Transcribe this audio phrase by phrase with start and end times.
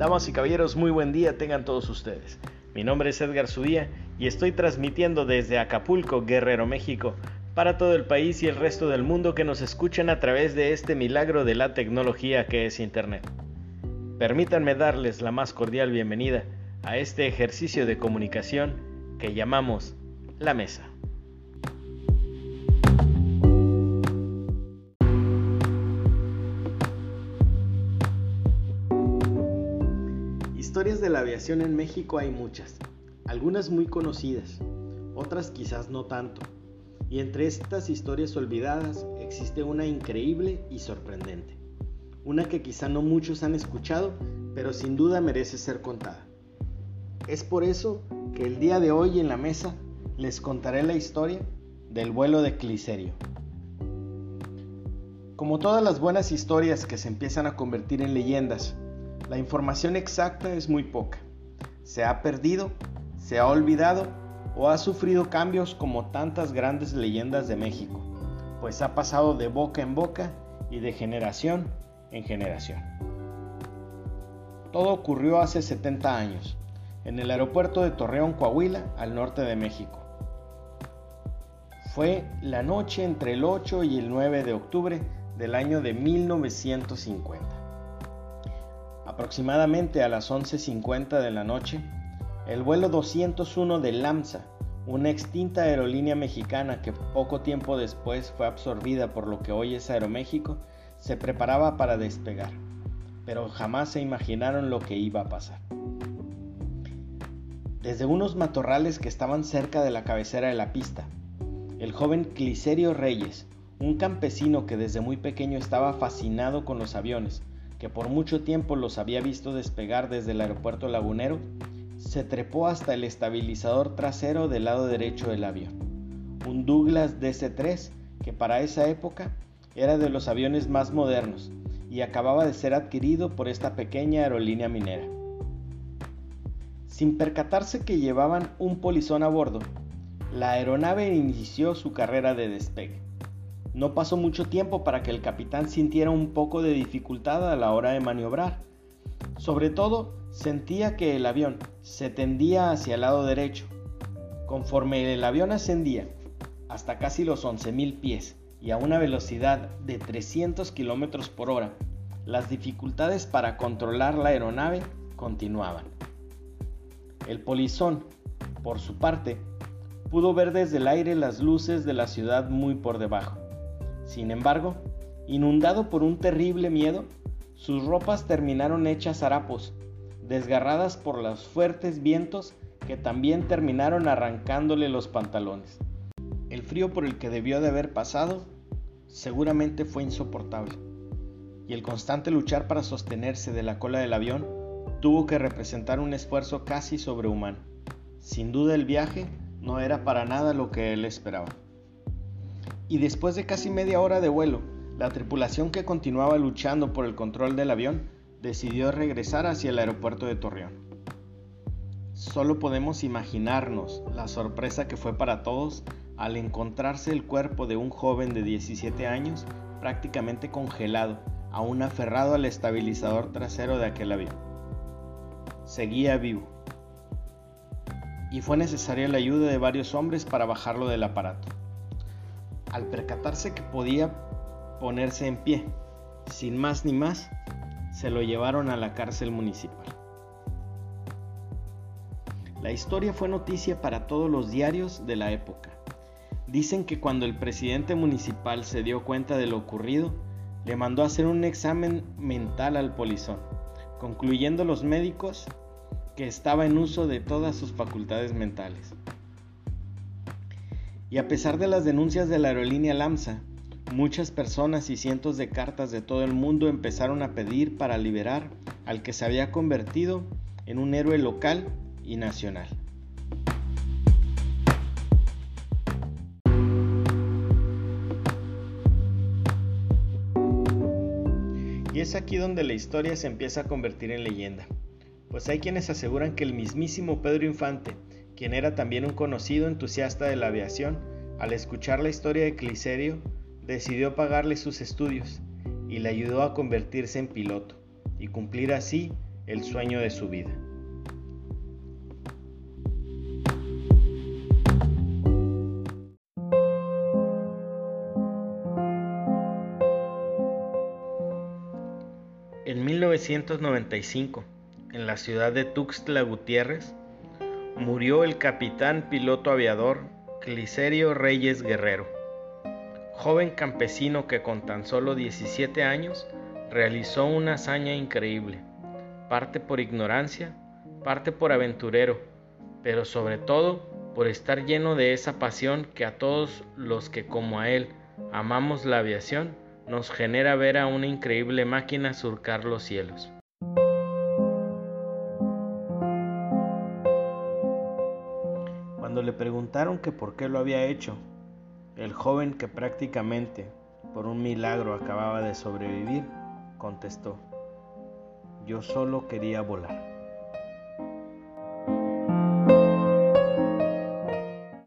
[0.00, 2.38] Damas y caballeros, muy buen día tengan todos ustedes.
[2.74, 7.16] Mi nombre es Edgar Zubía y estoy transmitiendo desde Acapulco, Guerrero, México,
[7.54, 10.72] para todo el país y el resto del mundo que nos escuchan a través de
[10.72, 13.30] este milagro de la tecnología que es Internet.
[14.18, 16.44] Permítanme darles la más cordial bienvenida
[16.82, 18.76] a este ejercicio de comunicación
[19.18, 19.96] que llamamos
[20.38, 20.89] la mesa.
[30.70, 32.76] Historias de la aviación en México hay muchas,
[33.24, 34.60] algunas muy conocidas,
[35.16, 36.42] otras quizás no tanto.
[37.08, 41.58] Y entre estas historias olvidadas existe una increíble y sorprendente.
[42.24, 44.12] Una que quizá no muchos han escuchado,
[44.54, 46.24] pero sin duda merece ser contada.
[47.26, 48.02] Es por eso
[48.36, 49.74] que el día de hoy en la mesa
[50.18, 51.40] les contaré la historia
[51.90, 53.12] del vuelo de Cliserio.
[55.34, 58.76] Como todas las buenas historias que se empiezan a convertir en leyendas,
[59.30, 61.18] la información exacta es muy poca.
[61.84, 62.72] Se ha perdido,
[63.16, 64.08] se ha olvidado
[64.56, 68.00] o ha sufrido cambios como tantas grandes leyendas de México,
[68.60, 70.32] pues ha pasado de boca en boca
[70.68, 71.72] y de generación
[72.10, 72.82] en generación.
[74.72, 76.58] Todo ocurrió hace 70 años,
[77.04, 80.00] en el aeropuerto de Torreón, Coahuila, al norte de México.
[81.94, 85.00] Fue la noche entre el 8 y el 9 de octubre
[85.38, 87.69] del año de 1950.
[89.10, 91.80] Aproximadamente a las 11.50 de la noche,
[92.46, 94.46] el vuelo 201 de LAMSA,
[94.86, 99.90] una extinta aerolínea mexicana que poco tiempo después fue absorbida por lo que hoy es
[99.90, 100.58] Aeroméxico,
[101.00, 102.52] se preparaba para despegar,
[103.26, 105.58] pero jamás se imaginaron lo que iba a pasar.
[107.82, 111.08] Desde unos matorrales que estaban cerca de la cabecera de la pista,
[111.80, 113.48] el joven Cliserio Reyes,
[113.80, 117.42] un campesino que desde muy pequeño estaba fascinado con los aviones,
[117.80, 121.40] que por mucho tiempo los había visto despegar desde el aeropuerto lagunero,
[121.96, 126.38] se trepó hasta el estabilizador trasero del lado derecho del avión.
[126.46, 127.90] Un Douglas DC-3
[128.22, 129.34] que para esa época
[129.74, 131.50] era de los aviones más modernos
[131.90, 135.06] y acababa de ser adquirido por esta pequeña aerolínea minera.
[136.86, 139.60] Sin percatarse que llevaban un polizón a bordo,
[140.34, 143.09] la aeronave inició su carrera de despegue.
[143.72, 147.72] No pasó mucho tiempo para que el capitán sintiera un poco de dificultad a la
[147.72, 148.62] hora de maniobrar.
[149.38, 153.66] Sobre todo, sentía que el avión se tendía hacia el lado derecho.
[154.46, 156.08] Conforme el avión ascendía
[156.68, 161.72] hasta casi los 11.000 pies y a una velocidad de 300 km por hora,
[162.26, 164.82] las dificultades para controlar la aeronave
[165.16, 165.84] continuaban.
[167.28, 168.04] El polizón,
[168.62, 169.38] por su parte,
[170.10, 173.38] pudo ver desde el aire las luces de la ciudad muy por debajo.
[174.10, 174.74] Sin embargo,
[175.28, 177.04] inundado por un terrible miedo,
[177.54, 179.72] sus ropas terminaron hechas harapos,
[180.26, 182.54] desgarradas por los fuertes vientos
[182.88, 185.78] que también terminaron arrancándole los pantalones.
[186.48, 188.46] El frío por el que debió de haber pasado
[189.06, 190.74] seguramente fue insoportable,
[191.68, 194.44] y el constante luchar para sostenerse de la cola del avión
[195.00, 197.58] tuvo que representar un esfuerzo casi sobrehumano.
[198.18, 199.26] Sin duda el viaje
[199.60, 201.59] no era para nada lo que él esperaba
[202.90, 204.62] y después de casi media hora de vuelo,
[204.98, 208.10] la tripulación que continuaba luchando por el control del avión
[208.42, 210.72] decidió regresar hacia el aeropuerto de Torreón.
[212.14, 215.84] Solo podemos imaginarnos la sorpresa que fue para todos
[216.16, 219.46] al encontrarse el cuerpo de un joven de 17 años
[219.78, 221.20] prácticamente congelado,
[221.52, 224.34] aún aferrado al estabilizador trasero de aquel avión.
[225.64, 226.48] Seguía vivo.
[228.32, 231.59] Y fue necesaria la ayuda de varios hombres para bajarlo del aparato
[232.72, 234.12] al percatarse que podía
[234.80, 235.66] ponerse en pie,
[236.26, 237.30] sin más ni más,
[237.92, 239.86] se lo llevaron a la cárcel municipal.
[242.62, 245.70] La historia fue noticia para todos los diarios de la época.
[246.46, 250.12] Dicen que cuando el presidente municipal se dio cuenta de lo ocurrido,
[250.64, 253.38] le mandó a hacer un examen mental al polizón,
[253.98, 255.46] concluyendo los médicos
[256.16, 258.94] que estaba en uso de todas sus facultades mentales.
[261.12, 263.40] Y a pesar de las denuncias de la aerolínea LAMSA,
[263.92, 268.48] muchas personas y cientos de cartas de todo el mundo empezaron a pedir para liberar
[268.86, 270.22] al que se había convertido
[270.66, 271.66] en un héroe local
[272.04, 272.68] y nacional.
[281.92, 284.64] Y es aquí donde la historia se empieza a convertir en leyenda,
[285.28, 287.96] pues hay quienes aseguran que el mismísimo Pedro Infante
[288.40, 290.98] quien era también un conocido entusiasta de la aviación,
[291.38, 293.18] al escuchar la historia de Cliserio,
[293.66, 295.42] decidió pagarle sus estudios
[295.90, 297.78] y le ayudó a convertirse en piloto
[298.18, 299.12] y cumplir así
[299.46, 300.48] el sueño de su vida.
[312.64, 314.44] En 1995,
[314.94, 316.94] en la ciudad de Tuxtla Gutiérrez,
[317.80, 320.02] murió el capitán piloto aviador
[320.42, 322.06] Cliserio Reyes Guerrero,
[323.14, 326.26] joven campesino que con tan solo 17 años
[326.70, 328.58] realizó una hazaña increíble,
[329.30, 330.54] parte por ignorancia,
[331.04, 332.20] parte por aventurero,
[332.82, 337.60] pero sobre todo por estar lleno de esa pasión que a todos los que como
[337.60, 337.88] a él
[338.30, 339.56] amamos la aviación,
[339.88, 343.32] nos genera ver a una increíble máquina surcar los cielos.
[349.10, 351.16] Cuando le preguntaron que por qué lo había hecho,
[351.96, 353.66] el joven que prácticamente
[354.14, 356.22] por un milagro acababa de sobrevivir,
[356.78, 357.36] contestó,
[358.66, 360.09] yo solo quería volar.